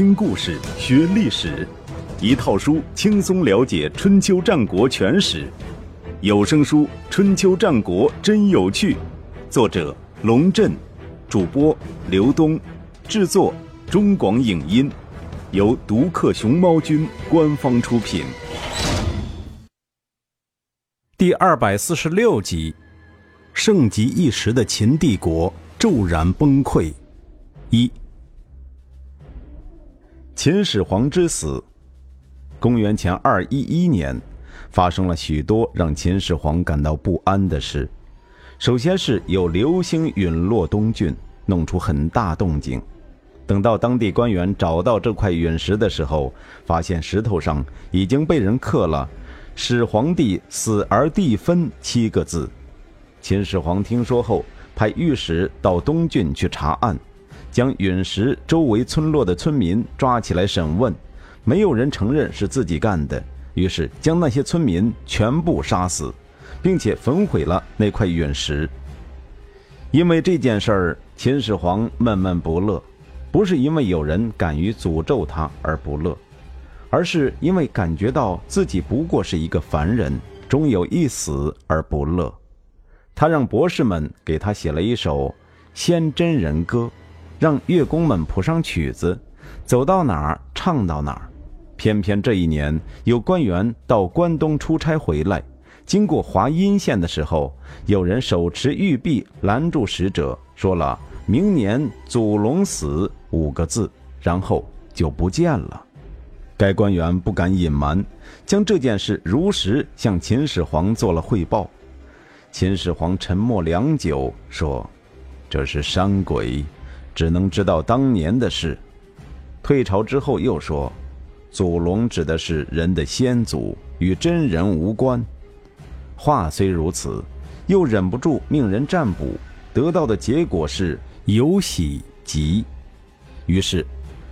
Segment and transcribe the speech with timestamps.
[0.00, 1.68] 听故事学历史，
[2.22, 5.46] 一套书轻松了解春秋战国全史。
[6.22, 8.94] 有声书《春秋战国真有趣》，
[9.50, 10.72] 作者龙震，
[11.28, 11.76] 主播
[12.08, 12.58] 刘东，
[13.06, 13.52] 制作
[13.90, 14.90] 中广影音，
[15.50, 18.24] 由独克熊猫君官方出品。
[21.18, 22.74] 第二百四十六集，
[23.52, 26.90] 盛极一时的秦帝国骤然崩溃。
[27.68, 27.92] 一。
[30.42, 31.62] 秦始皇之死，
[32.58, 34.18] 公元前二一一年，
[34.70, 37.86] 发生了许多让秦始皇感到不安的事。
[38.58, 41.14] 首先是有流星陨落东郡，
[41.44, 42.80] 弄出很大动静。
[43.46, 46.32] 等到当地官员找到这块陨石的时候，
[46.64, 49.06] 发现石头上已经被人刻了
[49.54, 52.48] “始皇帝死而地分”七个字。
[53.20, 54.42] 秦始皇听说后，
[54.74, 56.98] 派御史到东郡去查案。
[57.50, 60.94] 将陨石周围村落的村民抓起来审问，
[61.44, 63.22] 没有人承认是自己干的，
[63.54, 66.12] 于是将那些村民全部杀死，
[66.62, 68.68] 并且焚毁了那块陨石。
[69.90, 72.80] 因为这件事儿，秦始皇闷闷不乐，
[73.32, 76.16] 不是因为有人敢于诅咒他而不乐，
[76.90, 80.16] 而是因为感觉到自己不过是一个凡人，
[80.48, 82.32] 终有一死而不乐。
[83.14, 85.26] 他让博士们给他写了一首
[85.74, 86.88] 《仙真人歌》。
[87.40, 89.18] 让乐工们谱上曲子，
[89.64, 91.22] 走到哪儿唱到哪儿。
[91.74, 95.42] 偏偏这一年有官员到关东出差回来，
[95.86, 105.82] 经过华阴县的时候，有人手持玉璧拦住使者，说了“明年祖龙死”五个字，然后就不见了。
[106.58, 108.04] 该官员不敢隐瞒，
[108.44, 111.66] 将这件事如实向秦始皇做了汇报。
[112.52, 114.88] 秦始皇沉默良久，说
[115.48, 116.62] ：“这是山鬼。”
[117.14, 118.78] 只能知道当年的事。
[119.62, 120.90] 退朝之后又说，
[121.50, 125.24] 祖龙指的是人的先祖，与真人无关。
[126.16, 127.22] 话虽如此，
[127.66, 129.34] 又忍不住命人占卜，
[129.72, 132.64] 得到的结果是有喜吉。
[133.46, 133.84] 于是，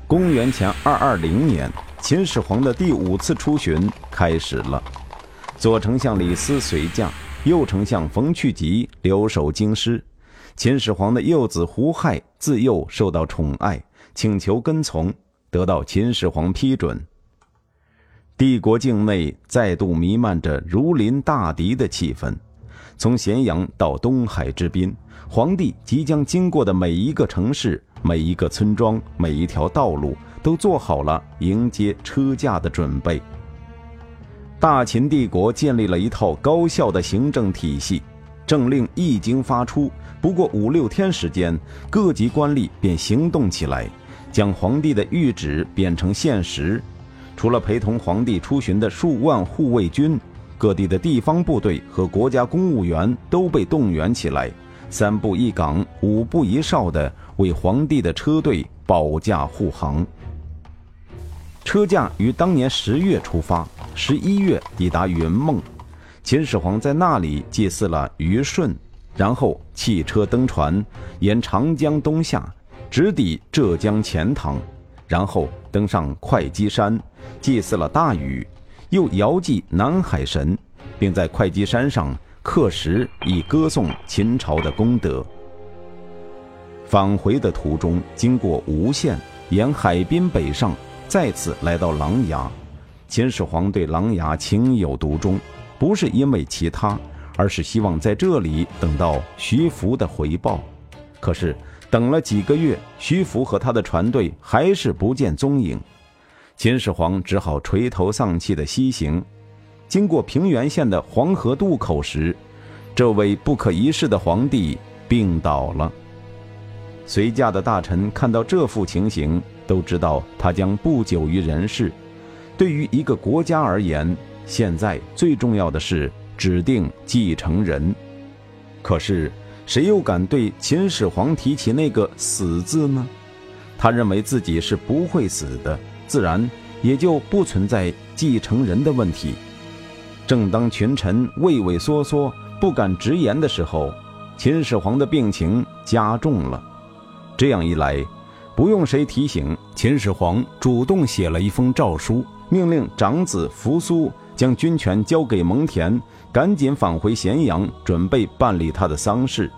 [0.07, 4.83] 公元前二二零年，秦始皇的第五次出巡开始了。
[5.57, 7.11] 左丞相李斯随驾，
[7.45, 10.03] 右丞相冯去疾留守京师。
[10.59, 13.81] 秦始皇的幼子胡亥自幼受到宠爱，
[14.13, 15.15] 请求跟从，
[15.51, 17.01] 得到秦始皇批准。
[18.37, 22.35] 帝国境内再度弥漫着如临大敌的气氛。
[22.97, 24.93] 从咸阳到东海之滨，
[25.29, 33.23] 皇帝即将经过的每一个城市、每一个村庄、每一条道路，都做好了迎接车驾的准备。
[34.59, 38.03] 大秦帝国建立了一套高效的行政体系。
[38.49, 39.93] 政令一经发出，
[40.23, 41.57] 不过五六天时间，
[41.91, 43.87] 各级官吏便行动起来，
[44.33, 46.83] 将皇帝的谕旨变成现实。
[47.37, 50.19] 除了陪同皇帝出巡的数万护卫军，
[50.57, 54.51] 各地的地方部队和国家公务员都被动员起来，
[54.89, 60.07] 三步一岗、五步一哨地为皇帝的车队保驾护航。
[61.65, 65.61] 车驾于当年十月出发，十一月抵达云梦。
[66.29, 68.77] 秦始皇在那里祭祀了虞舜，
[69.17, 70.85] 然后弃车登船，
[71.21, 72.47] 沿长江东下，
[72.91, 74.59] 直抵浙江钱塘，
[75.07, 77.01] 然后登上会稽山，
[77.41, 78.47] 祭祀了大禹，
[78.91, 80.55] 又遥祭南海神，
[80.99, 85.25] 并在会稽山上刻石以歌颂秦朝的功德。
[86.85, 89.19] 返回的途中，经过吴县，
[89.49, 90.77] 沿海滨北上，
[91.09, 92.47] 再次来到琅琊。
[93.09, 95.41] 秦始皇对琅琊情有独钟。
[95.79, 96.99] 不是因为其他，
[97.37, 100.61] 而是希望在这里等到徐福的回报。
[101.21, 101.57] 可是
[101.91, 105.81] 等了几个月，徐福和他的船队还是不见踪影。
[106.57, 109.25] 秦始皇只好垂头丧气的西行。
[109.87, 112.37] 经过平原县的黄河渡口时，
[112.95, 114.77] 这位不可一世的皇帝
[115.09, 115.91] 病倒了。
[117.07, 121.91] 随驾的大臣看到这副情形，都知道他将不久于人世。
[122.59, 124.15] 对于一个国家而言，
[124.49, 127.95] 现在最重要的是指定继承人，
[128.81, 129.31] 可是
[129.67, 133.07] 谁又敢对秦始皇提起那个“死”字呢？
[133.77, 136.51] 他认为自己是不会死的，自然
[136.81, 139.35] 也就不存在继承人的问题。
[140.27, 143.93] 正当群臣畏畏缩缩、不敢直言的时候，
[144.39, 146.63] 秦始皇的病情加重了。
[147.37, 148.03] 这样一来，
[148.57, 154.11] 不用谁提醒，秦始皇主动写了一封诏书，命令长子扶苏。
[154.39, 156.01] 将军权交给蒙恬，
[156.31, 159.51] 赶紧返回咸阳，准备办理他的丧事。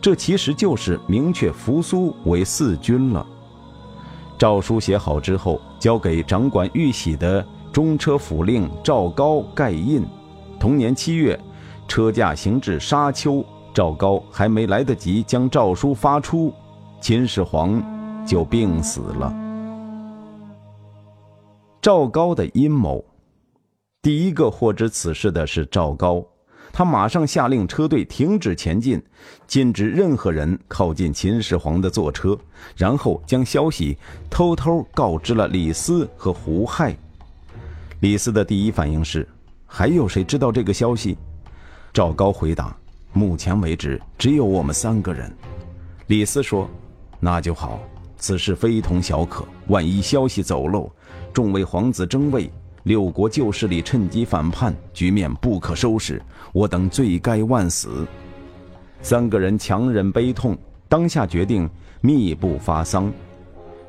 [0.00, 3.24] 这其实就是明确扶苏为嗣君了。
[4.36, 10.04] 诏书写好之后，交给掌管玉玺的中车府令赵高盖印。
[10.58, 11.38] 同年七月，
[11.86, 16.52] 车驾行至沙丘，赵高还没来得及将诏书发出，
[17.00, 17.80] 秦始皇
[18.26, 19.32] 就病死了。
[21.80, 23.04] 赵高的阴谋，
[24.06, 26.24] 第一个获知此事的是赵高。
[26.72, 29.02] 他马上下令车队停止前进，
[29.48, 32.38] 禁止任何人靠近秦始皇的坐车，
[32.76, 33.98] 然后将消息
[34.30, 36.96] 偷偷告知了李斯和胡亥。
[37.98, 39.28] 李斯的第一反应是：
[39.66, 41.18] 还有谁知道这个消息？
[41.92, 42.76] 赵高回答：
[43.12, 45.36] 目前为止只有我们三个人。
[46.06, 46.70] 李斯说：
[47.18, 47.80] 那就好，
[48.18, 50.88] 此事非同小可，万一消息走漏，
[51.32, 52.48] 众位皇子争位。
[52.86, 56.22] 六国旧势力趁机反叛，局面不可收拾，
[56.52, 58.06] 我等罪该万死。
[59.02, 60.56] 三个人强忍悲痛，
[60.88, 61.68] 当下决定
[62.00, 63.12] 密不发丧。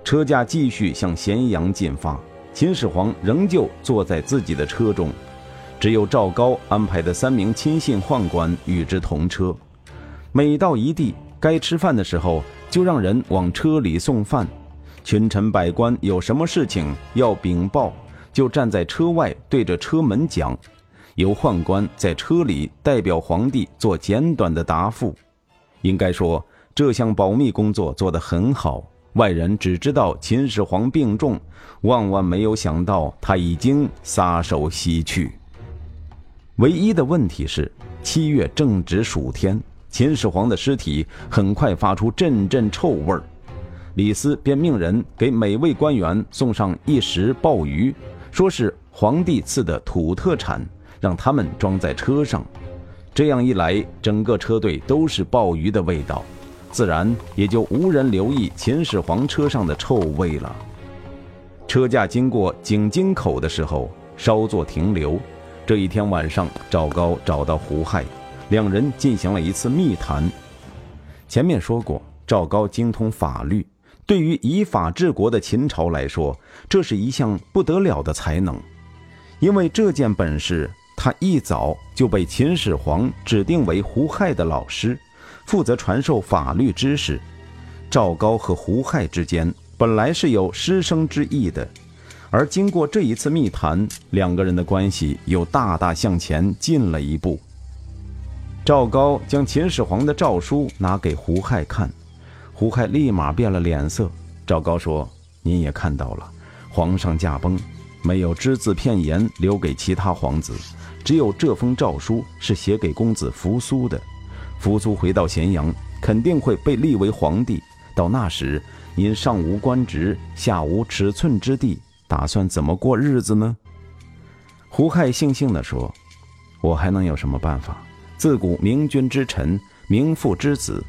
[0.03, 2.19] 车驾继续向咸阳进发，
[2.55, 5.11] 秦始皇仍旧坐在自己的车中，
[5.79, 9.55] 只有赵高安排的三名亲信宦官与之同车。
[10.31, 12.41] 每到一地，该吃饭的时候，
[12.71, 14.47] 就让人往车里送饭。
[15.03, 17.93] 群臣百官有什么事情要禀报。
[18.37, 20.55] 就站在车外对着车门讲，
[21.15, 25.15] 由宦官在车里代表皇帝做简短的答复。
[25.81, 26.45] 应该说，
[26.75, 31.39] 这项保密工作做得很好，外人只知道秦始皇病重，
[31.81, 35.31] 万万没有想到他已经撒手西去。
[36.57, 37.71] 唯一的问题是，
[38.03, 39.59] 七月正值暑天，
[39.89, 43.23] 秦始皇的尸体很快发出阵阵臭味儿，
[43.95, 47.91] 李斯便命人给每位官员送上一石鲍鱼。
[48.37, 50.63] 说是皇帝赐的土特产，
[50.99, 52.45] 让他们装在车上。
[53.11, 56.23] 这样一来，整个车队都是鲍鱼的味道，
[56.69, 60.55] 自然也就无人留意秦始皇车上的臭味了。
[61.67, 65.19] 车驾经过井津口的时候，稍作停留。
[65.65, 68.05] 这一天晚上，赵高找到胡亥，
[68.49, 70.29] 两人进行了一次密谈。
[71.27, 73.65] 前面说过，赵高精通法律。
[74.07, 76.35] 对于以法治国的秦朝来说，
[76.69, 78.57] 这是一项不得了的才能，
[79.39, 84.97] 因为这件本事，他一早就被秦始皇指定为胡亥的老师，
[85.45, 87.19] 负责传授法律知识。
[87.89, 91.67] 赵高和胡亥之间本来是有师生之意的，
[92.29, 97.37] 而经过这一次密谈，两个人的关系又大大向前进了一步。
[98.63, 101.91] 赵高将秦始皇的诏书拿给胡亥看。
[102.59, 104.09] 胡亥立马变了脸色。
[104.43, 105.07] 赵高说
[105.43, 106.27] ：“您也看到了，
[106.69, 107.55] 皇上驾崩，
[108.01, 110.55] 没有只字片言留给其他皇子，
[111.03, 114.01] 只有这封诏书是写给公子扶苏的。
[114.57, 115.71] 扶苏回到咸阳，
[116.01, 117.61] 肯定会被立为皇帝。
[117.93, 118.59] 到那时，
[118.95, 121.77] 您上无官职，下无尺寸之地，
[122.07, 123.55] 打算怎么过日子呢？”
[124.67, 125.93] 胡亥悻悻地说
[126.61, 127.77] ：“我还能有什么办法？
[128.17, 130.83] 自古明君之臣，明父之子。”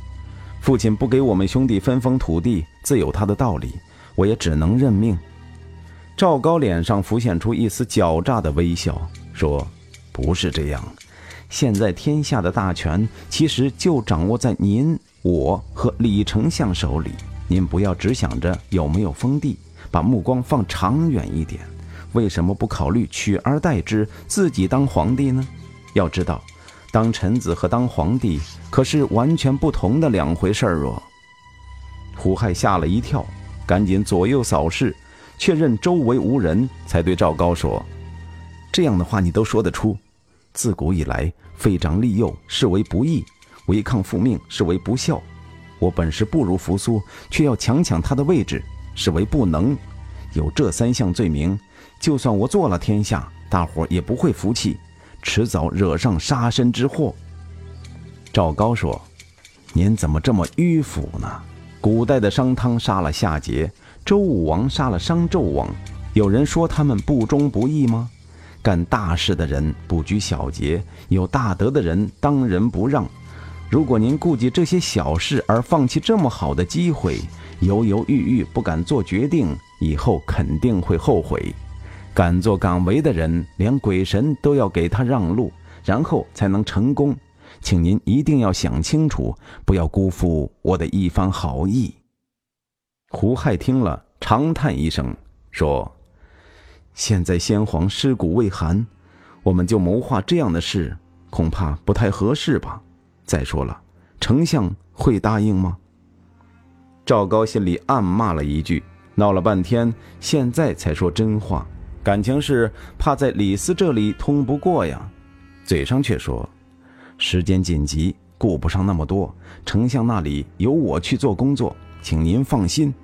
[0.61, 3.73] 父亲不给我们兄弟分封土地，自有他的道理，
[4.15, 5.17] 我也只能认命。
[6.17, 9.01] 赵高脸上浮现出一丝狡诈的微笑，
[9.33, 9.67] 说
[10.13, 10.83] ：“不是这样，
[11.49, 17.13] 现在天下的大权其实就掌握在您、我和李丞相手里。
[17.47, 19.57] 您不要只想着有没有封地，
[19.91, 21.61] 把目光放长远一点。
[22.13, 25.47] 为什么不考虑取而代之，自己当皇帝呢？
[25.95, 26.43] 要知道。”
[26.91, 28.41] 当臣子和当皇帝
[28.71, 31.03] 可是完全不同的两回事儿哦。
[32.17, 33.25] 胡亥吓了一跳，
[33.67, 34.97] 赶紧左右扫视，
[35.37, 37.85] 确认周围无人，才对赵高说
[38.73, 39.97] ：“这样的话你都说得出？
[40.53, 43.25] 自古以来，废长立幼视为不义，
[43.67, 45.23] 违抗父命视为不孝。
[45.79, 48.61] 我本是不如扶苏，却要强抢他的位置，
[48.95, 49.77] 视为不能。
[50.33, 51.57] 有这三项罪名，
[52.01, 54.77] 就算我做了天下，大伙也不会服气。”
[55.23, 57.15] 迟早惹上杀身之祸。
[58.33, 59.01] 赵高说
[59.73, 61.29] ：“您怎么这么迂腐呢？
[61.81, 63.71] 古代的商汤杀了夏桀，
[64.05, 65.69] 周武王杀了商纣王，
[66.13, 68.11] 有人说他们不忠不义吗？
[68.61, 73.07] 干大事的人不拘小节，有大德的人当仁不让。
[73.71, 77.21] 如果您顾及这些小事而放弃这么好的机会，
[77.61, 81.55] 犹犹豫豫不敢做决定，以后肯定会后悔。”
[82.19, 85.53] 敢作敢为的人，连鬼神都要给他让路，
[85.85, 87.17] 然后才能成功。
[87.61, 89.33] 请您一定要想清楚，
[89.65, 91.95] 不要辜负我的一番好意。
[93.11, 95.17] 胡亥听了，长叹一声，
[95.53, 95.89] 说
[96.93, 98.85] ：“现在先皇尸骨未寒，
[99.45, 100.97] 我们就谋划这样的事，
[101.31, 102.83] 恐怕不太合适吧。
[103.25, 103.81] 再说了，
[104.19, 105.79] 丞相会答应吗？”
[107.07, 108.83] 赵高心里暗骂了一句。
[109.15, 111.65] 闹了半天，现在才说真话，
[112.03, 115.09] 感情是怕在李斯这里通不过呀，
[115.65, 116.49] 嘴上却说
[117.19, 119.35] 时间紧急，顾不上那么多。
[119.67, 122.95] 丞相那里由我去做工作，请您放心。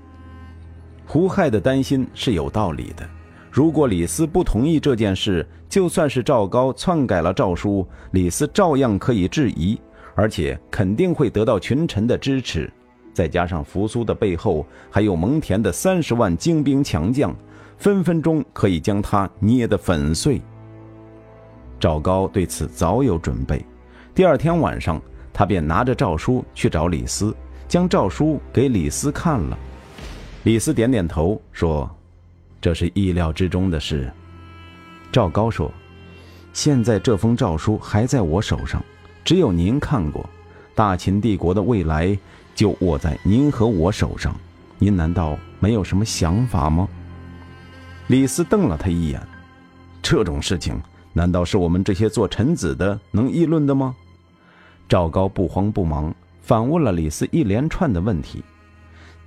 [1.06, 3.06] 胡亥的担心是有道理的。
[3.50, 9.78] 如果李斯不同意这件事，就算是赵高篡改了诏书，李斯照样可以质疑，
[10.14, 12.72] 而且肯定会得到群臣的支持。
[13.12, 17.32] 再加上扶苏的背后还有蒙恬的三十万精兵强将，
[17.78, 20.40] 分分钟可以将他捏得粉碎。
[21.78, 23.64] 赵高对此早有准备，
[24.14, 25.00] 第二天晚上，
[25.32, 27.34] 他便拿着诏书去找李斯，
[27.68, 29.58] 将诏书给李斯看了。
[30.44, 31.90] 李斯点点头说。
[32.60, 34.10] 这是意料之中的事。
[35.12, 35.70] 赵高说
[36.54, 38.82] ：“现在这封诏书还在我手上，
[39.22, 40.24] 只有您看过。
[40.74, 42.18] 大秦帝国的未来
[42.54, 44.34] 就握在您和我手上，
[44.78, 46.88] 您难道没有什么想法吗？”
[48.06, 49.20] 李斯瞪了他一眼
[50.02, 50.80] ：“这种事情，
[51.12, 53.94] 难道是我们这些做臣子的能议论的吗？”
[54.88, 58.44] 赵高不慌不忙，反问了李斯一连串的问题：“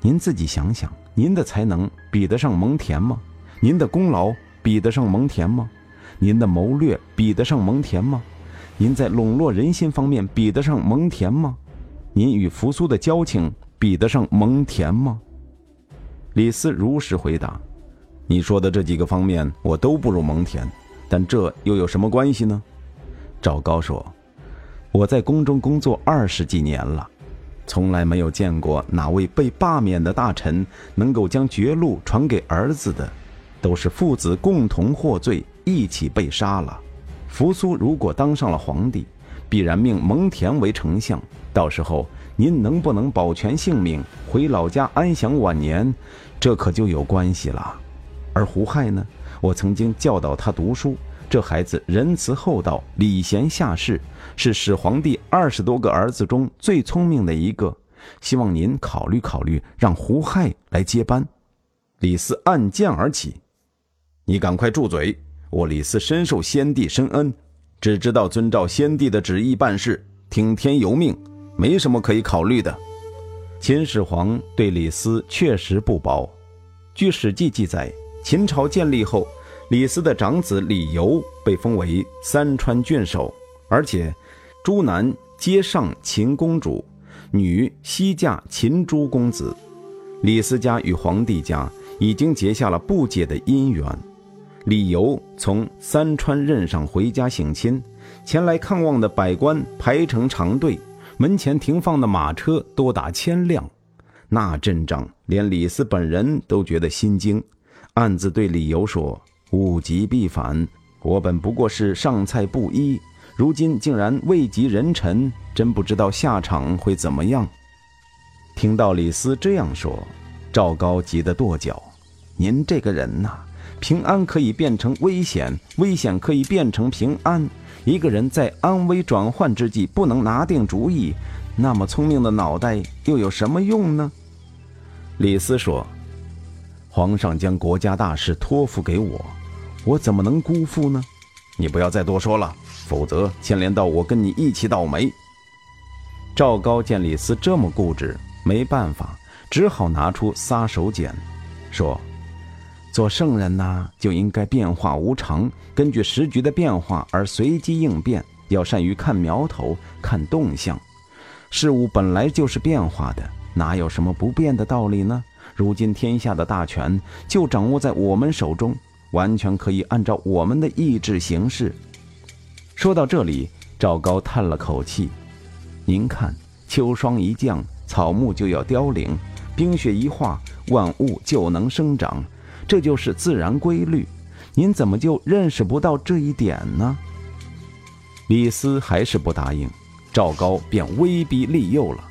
[0.01, 3.19] 您自己想想。”您的才能比得上蒙恬吗？
[3.59, 4.31] 您的功劳
[4.61, 5.67] 比得上蒙恬吗？
[6.19, 8.21] 您的谋略比得上蒙恬吗？
[8.77, 11.57] 您在笼络人心方面比得上蒙恬吗？
[12.13, 15.19] 您与扶苏的交情比得上蒙恬吗？
[16.33, 17.59] 李斯如实回答
[18.27, 20.59] ：“你说的这几个方面我都不如蒙恬，
[21.09, 22.61] 但这又有什么关系呢？”
[23.41, 24.05] 赵高说
[24.91, 27.07] ：“我在宫中工作二十几年了。”
[27.65, 30.65] 从来没有见过哪位被罢免的大臣
[30.95, 33.09] 能够将绝路传给儿子的，
[33.61, 36.79] 都是父子共同获罪，一起被杀了。
[37.27, 39.05] 扶苏如果当上了皇帝，
[39.49, 41.21] 必然命蒙恬为丞相，
[41.53, 42.07] 到时候
[42.37, 45.93] 您能不能保全性命，回老家安享晚年，
[46.39, 47.77] 这可就有关系了。
[48.37, 49.03] 而胡亥呢，
[49.41, 50.95] 我曾经教导他读书。
[51.27, 53.99] 这孩子仁慈厚道，礼贤下士，
[54.35, 57.75] 是始皇帝二十多个儿子中最聪明的一个。
[58.21, 61.27] 希望您考虑考虑，让胡亥来接班。
[62.01, 63.41] 李斯按剑而起
[64.23, 65.17] ：“你赶快住嘴！
[65.49, 67.33] 我李斯深受先帝深恩，
[67.81, 71.17] 只知道遵照先帝的旨意办事，听天由命，
[71.57, 72.77] 没什么可以考虑的。”
[73.59, 76.29] 秦始皇对李斯确实不薄。
[76.93, 77.91] 据《史记》记载，
[78.23, 79.27] 秦朝建立后。
[79.69, 83.33] 李斯的长子李由被封为三川郡守，
[83.67, 84.15] 而且
[84.63, 86.85] 诸男皆上秦公主，
[87.31, 89.53] 女西嫁秦诸公子。
[90.21, 91.69] 李斯家与皇帝家
[91.99, 93.85] 已经结下了不解的姻缘。
[94.63, 97.83] 李由从三川任上回家省亲，
[98.25, 100.79] 前来看望的百官排成长队，
[101.17, 103.69] 门前停放的马车多达千辆，
[104.29, 107.43] 那阵仗连李斯本人都觉得心惊，
[107.97, 109.19] 暗自对李由说。
[109.51, 110.67] 物极必反，
[111.01, 112.99] 我本不过是上菜布衣，
[113.35, 117.47] 如今竟然位极人臣，真不知道下场会怎么样。
[118.55, 120.05] 听到李斯这样说，
[120.51, 121.81] 赵高急得跺脚
[122.37, 123.39] ：“您这个人呐，
[123.79, 127.49] 平安可以变成危险，危险可以变成平安。
[127.85, 131.13] 一个人在安危转换之际不能拿定主意，
[131.55, 134.11] 那么聪明的脑袋又有什么用呢？”
[135.19, 135.87] 李斯说
[136.97, 139.23] ：“皇上将国家大事托付给我。”
[139.85, 140.99] 我怎么能辜负呢？
[141.55, 142.55] 你不要再多说了，
[142.87, 145.07] 否则牵连到我跟你一起倒霉。
[146.35, 149.15] 赵高见李斯这么固执，没办法，
[149.47, 151.11] 只好拿出撒手锏，
[151.69, 152.01] 说
[152.91, 160.79] ：“做圣人呐，就应该变化无常，根据时局的变化而随机应变，要善于看苗头、看动向。
[161.51, 165.23] 事物本来就是变化的，哪有什么不变的道理呢？
[165.57, 168.73] 如今天下的大权就掌握在我们手中。”
[169.11, 171.73] 完全可以按照我们的意志行事。
[172.75, 173.49] 说到这里，
[173.79, 175.07] 赵高叹了口气
[175.85, 176.35] ：“您看，
[176.67, 179.15] 秋霜一降，草木就要凋零；
[179.55, 182.21] 冰雪一化，万物就能生长。
[182.67, 184.05] 这就是自然规律。
[184.53, 186.97] 您怎么就认识不到这一点呢？”
[188.27, 189.69] 李斯还是不答应，
[190.11, 192.03] 赵高便威逼利诱了：“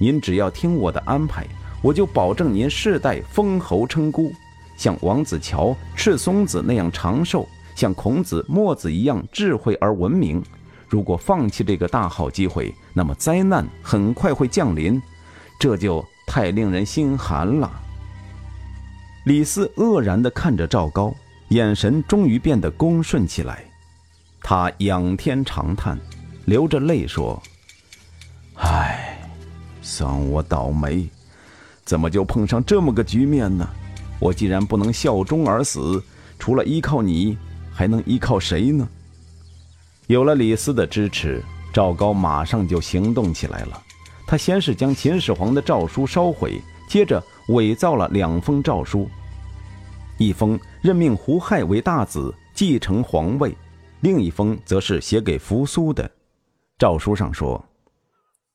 [0.00, 1.46] 您只要听我的安排，
[1.82, 4.32] 我就保证您世代封侯称孤。”
[4.76, 10.42] 像王子乔、赤松子那样长寿，像孔子、墨子一样智慧而文明。
[10.88, 15.00] 如果放弃这个大好机会，那么灾难很快会降临，
[15.58, 17.70] 这就太令人心寒了。
[19.24, 21.14] 李斯愕然地看着赵高，
[21.50, 23.62] 眼神终于变得恭顺起来。
[24.42, 25.98] 他仰天长叹，
[26.46, 27.40] 流着泪说
[28.56, 29.20] ：“唉，
[29.82, 31.06] 算我倒霉。”
[31.90, 33.68] 怎么就碰上这么个局面呢？
[34.20, 36.00] 我既然不能效忠而死，
[36.38, 37.36] 除了依靠你，
[37.68, 38.88] 还能依靠谁呢？
[40.06, 41.42] 有了李斯的支持，
[41.72, 43.82] 赵高马上就行动起来了。
[44.24, 49.10] 他先是将秦始皇的诏书烧毁，接着伪造了两封诏书，
[50.16, 53.50] 一封任命胡亥为大子，继承皇位；
[53.98, 56.08] 另一封则是写给扶苏的。
[56.78, 57.64] 诏书上说：“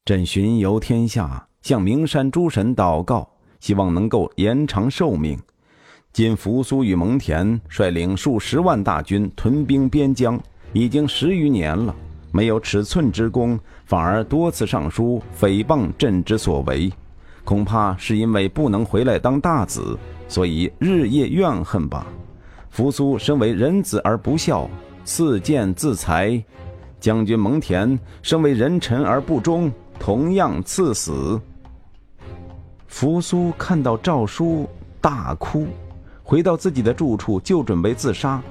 [0.06, 3.28] 朕巡游天下，向名山诸神祷告，
[3.60, 5.36] 希望能够延长寿命。
[6.14, 10.40] 今扶苏与蒙恬率领数十万大军屯兵边疆。”
[10.74, 11.96] 已经十余年了，
[12.32, 16.92] 没有尺寸之功，反而多次上书诽谤朕之所为，
[17.44, 22.06] 恐怕是因为不能回来当大子，所以日夜怨恨吧。
[22.70, 24.70] 扶苏身为人子而不孝，
[25.04, 26.44] 赐剑自裁；
[27.00, 31.42] 将军蒙恬身为人臣而不忠，同样赐死。
[32.96, 34.66] 扶苏看到诏书
[35.02, 35.68] 大哭，
[36.24, 38.42] 回到自己的住处就准备自杀。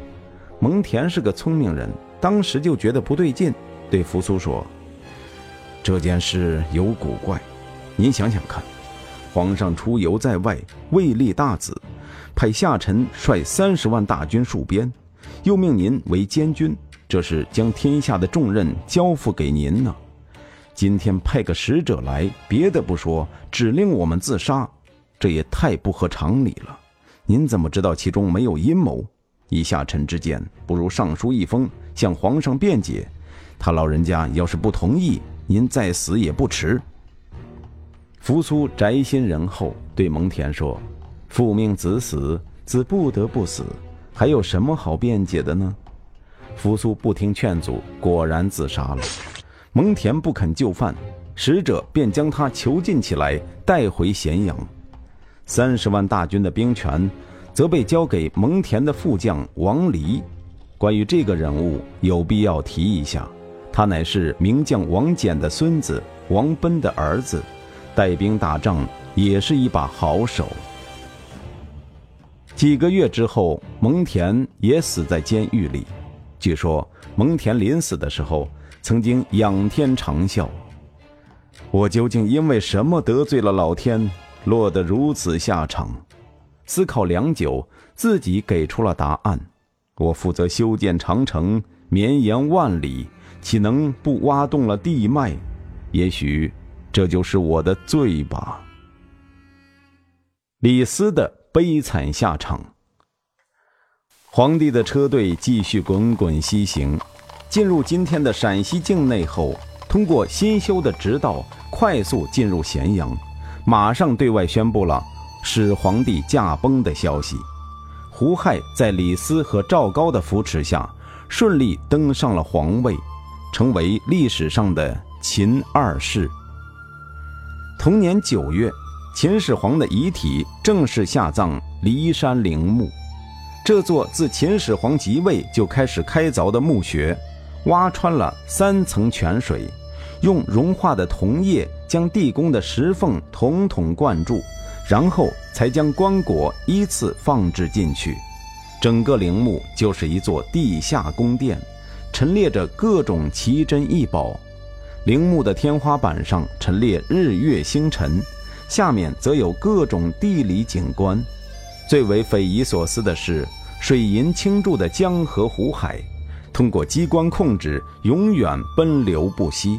[0.60, 1.88] 蒙恬是个聪明人。
[2.20, 3.54] 当时就觉得不对劲，
[3.90, 4.62] 对扶苏说
[5.82, 7.40] ：“这件事有古怪，
[7.96, 8.62] 您想想看，
[9.32, 10.58] 皇上出游在外，
[10.90, 11.74] 未立大子，
[12.34, 14.92] 派下臣率三十万大军戍边，
[15.44, 16.76] 又命您为监军，
[17.08, 19.96] 这是将天下的重任交付给您呢。
[20.74, 24.68] 今天派个使者来，别的不说，指令我们自杀，
[25.18, 26.76] 这也太不合常理了。
[27.26, 29.04] 您怎么知道其中没有阴谋？
[29.48, 33.08] 以下臣之见，不如上书一封。”向皇上辩解，
[33.56, 36.82] 他老人家要是不同意，您再死也不迟。
[38.18, 40.76] 扶苏宅心仁厚，对蒙恬说
[41.30, 43.64] ：“父命子死，子不得不死，
[44.12, 45.72] 还有什么好辩解的呢？”
[46.56, 49.02] 扶苏不听劝阻，果然自杀了。
[49.76, 50.94] 蒙恬不肯就范，
[51.34, 54.56] 使者便将他囚禁起来，带回咸阳。
[55.46, 57.10] 三十万大军的兵权，
[57.52, 60.22] 则被交给蒙恬的副将王离。
[60.78, 63.28] 关于这个人物，有必要提一下，
[63.72, 67.42] 他乃是名将王翦的孙子，王贲的儿子，
[67.96, 70.46] 带兵打仗也是一把好手。
[72.54, 75.84] 几个月之后，蒙恬也死在监狱里。
[76.38, 78.48] 据说蒙恬临死的时候，
[78.84, 80.46] 曾经仰天长啸
[81.72, 84.10] ：“我究竟因为什么得罪了老天，
[84.44, 85.88] 落得如此下场？”
[86.66, 89.40] 思考良久，自己给出了答案。
[89.96, 93.06] 我负责修建长城，绵延万里，
[93.40, 95.34] 岂能不挖动了地脉？
[95.92, 96.52] 也许
[96.92, 98.60] 这就是我的罪吧。
[100.58, 102.60] 李斯的悲惨下场。
[104.26, 107.00] 皇帝的车队继续滚滚西行，
[107.48, 109.54] 进入今天的陕西境内后，
[109.88, 113.16] 通过新修的直道，快速进入咸阳，
[113.64, 115.02] 马上对外宣布了
[115.42, 117.36] 始皇帝驾崩的消息。
[118.10, 120.88] 胡亥在李斯和赵高的扶持下，
[121.28, 122.96] 顺利登上了皇位，
[123.52, 126.28] 成为历史上的秦二世。
[127.78, 128.70] 同年九月，
[129.16, 132.88] 秦始皇的遗体正式下葬骊山陵墓。
[133.64, 137.16] 这座自秦始皇即位就开始开凿的墓穴，
[137.66, 139.68] 挖穿了三层泉水，
[140.20, 144.42] 用融化的铜液将地宫的石缝统统灌注。
[144.86, 148.14] 然后才将棺椁依次放置进去，
[148.82, 151.58] 整个陵墓就是一座地下宫殿，
[152.12, 154.38] 陈列着各种奇珍异宝。
[155.06, 158.20] 陵墓的天花板上陈列日月星辰，
[158.68, 161.18] 下面则有各种地理景观。
[161.88, 163.48] 最为匪夷所思的是，
[163.80, 165.98] 水银倾注的江河湖海，
[166.54, 169.78] 通过机关控制，永远奔流不息。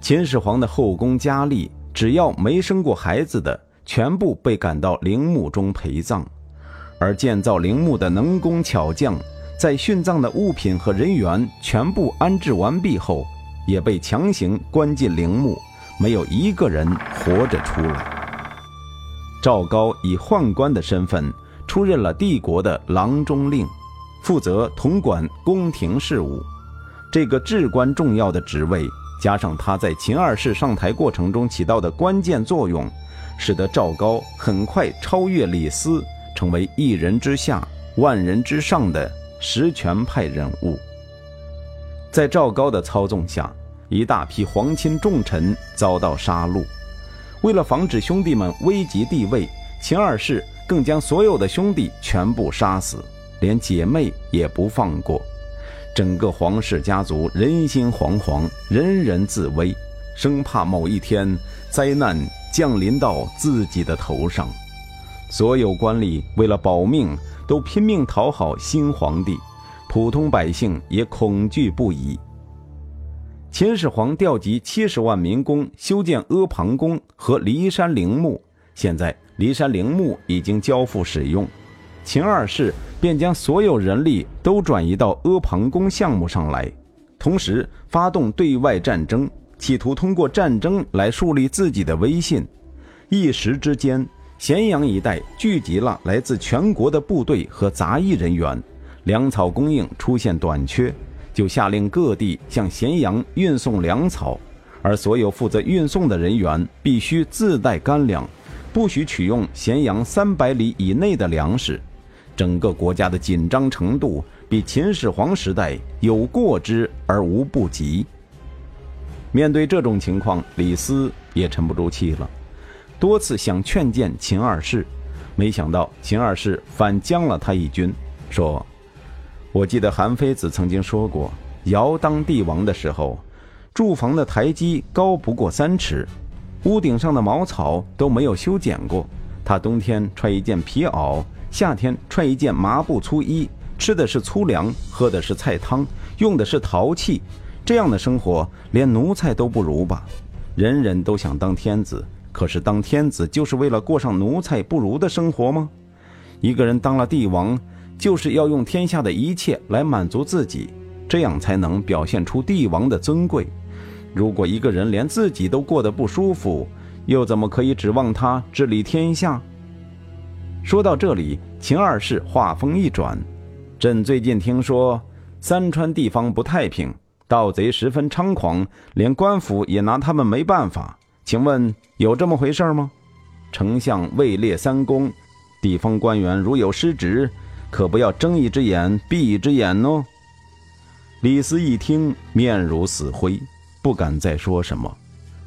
[0.00, 3.60] 秦始皇的后宫佳丽，只要没生过孩子的。
[3.88, 6.26] 全部被赶到陵墓中陪葬，
[6.98, 9.16] 而建造陵墓的能工巧匠，
[9.60, 13.24] 在殉葬的物品和人员全部安置完毕后，
[13.68, 15.56] 也被强行关进陵墓，
[16.00, 16.84] 没有一个人
[17.14, 18.12] 活着出来。
[19.40, 21.32] 赵高以宦官的身份
[21.68, 23.64] 出任了帝国的郎中令，
[24.26, 26.42] 负责统管宫廷事务。
[27.12, 28.84] 这个至关重要的职位，
[29.22, 32.90] 加上他在秦二世上台过程中起到的关键作用。
[33.38, 36.02] 使得赵高很快超越李斯，
[36.34, 37.62] 成为一人之下、
[37.98, 39.08] 万人之上的
[39.40, 40.76] 实权派人物。
[42.10, 43.52] 在赵高的操纵下，
[43.90, 46.64] 一大批皇亲重臣遭到杀戮。
[47.42, 49.46] 为了防止兄弟们危及帝位，
[49.82, 53.04] 秦二世更将所有的兄弟全部杀死，
[53.40, 55.20] 连姐妹也不放过。
[55.94, 59.74] 整个皇室家族人心惶惶，人人自危，
[60.16, 61.36] 生怕某一天
[61.70, 62.16] 灾难。
[62.52, 64.48] 降临到自己的头上。
[65.28, 67.14] 所有官吏为了保命，
[67.46, 69.36] 都拼命讨好新皇帝，
[69.90, 72.18] 普通百姓也恐惧不已。
[73.50, 78.40] 秦始皇调集七十万民工修建阿房宫和骊山陵墓，
[78.74, 81.46] 现在骊山陵墓已经交付使用，
[82.06, 86.70] 秦二世便将所有人力都转移到阿房宫项目上来。
[87.18, 89.28] 同时发动对外战争，
[89.58, 92.46] 企图通过战争来树立自己的威信。
[93.08, 94.06] 一时之间，
[94.38, 98.62] 咸阳一带聚集了来自全国的部队和杂役人员，
[99.04, 100.92] 粮草供应出现短缺，
[101.32, 104.38] 就下令各地向咸阳运送粮草，
[104.82, 108.28] 而所有负责运送的人员必须自带干粮，
[108.72, 111.80] 不许取用咸阳三百里以内的粮食。
[112.36, 114.22] 整个国家的紧张程度。
[114.48, 118.06] 比秦始皇时代有过之而无不及。
[119.32, 122.30] 面对这种情况，李斯也沉不住气了，
[123.00, 124.86] 多次想劝谏秦二世，
[125.34, 127.92] 没想到秦二世反将了他一军，
[128.30, 128.64] 说
[129.50, 131.28] ：“我记得韩非子曾经说过，
[131.64, 133.18] 尧当帝王的时候，
[133.74, 136.06] 住房的台基高不过三尺，
[136.62, 139.04] 屋顶上的茅草都没有修剪过，
[139.46, 147.20] 他冬天穿一件皮袄，夏天穿一件麻布粗衣。”吃的是粗粮，喝的是菜汤，用的是陶器，
[147.62, 150.02] 这样的生活连奴才都不如吧？
[150.54, 155.68] 人人都想当天子，可是当天子就是为了过上奴才不如的生活吗？
[156.40, 157.56] 一个人当了帝王，
[157.98, 160.70] 就是要用天下的一切来满足自己，
[161.06, 163.46] 这样才能表现出帝王的尊贵。
[164.14, 166.66] 如果一个人连自己都过得不舒服，
[167.06, 169.40] 又怎么可以指望他治理天下？
[170.62, 173.16] 说到这里，秦二世话锋一转。
[173.78, 175.00] 朕最近听说，
[175.40, 176.92] 三川地方不太平，
[177.28, 180.98] 盗贼十分猖狂，连官府也拿他们没办法。
[181.24, 182.90] 请问有这么回事吗？
[183.52, 185.12] 丞相位列三公，
[185.62, 187.30] 地方官员如有失职，
[187.70, 190.04] 可不要睁一只眼闭一只眼哦。
[191.20, 193.40] 李斯一听，面如死灰，
[193.82, 194.92] 不敢再说什么。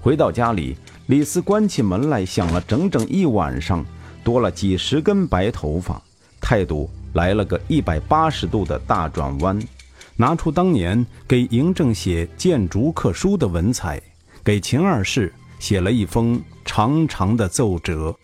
[0.01, 0.75] 回到家里，
[1.07, 3.85] 李斯关起门来想了整整一晚上，
[4.23, 6.01] 多了几十根白头发，
[6.39, 6.89] 态度。
[7.13, 9.59] 来了个一百八十度的大转弯，
[10.15, 13.99] 拿出当年给嬴政写谏逐客书的文采，
[14.43, 18.15] 给秦二世写了一封长长的奏折。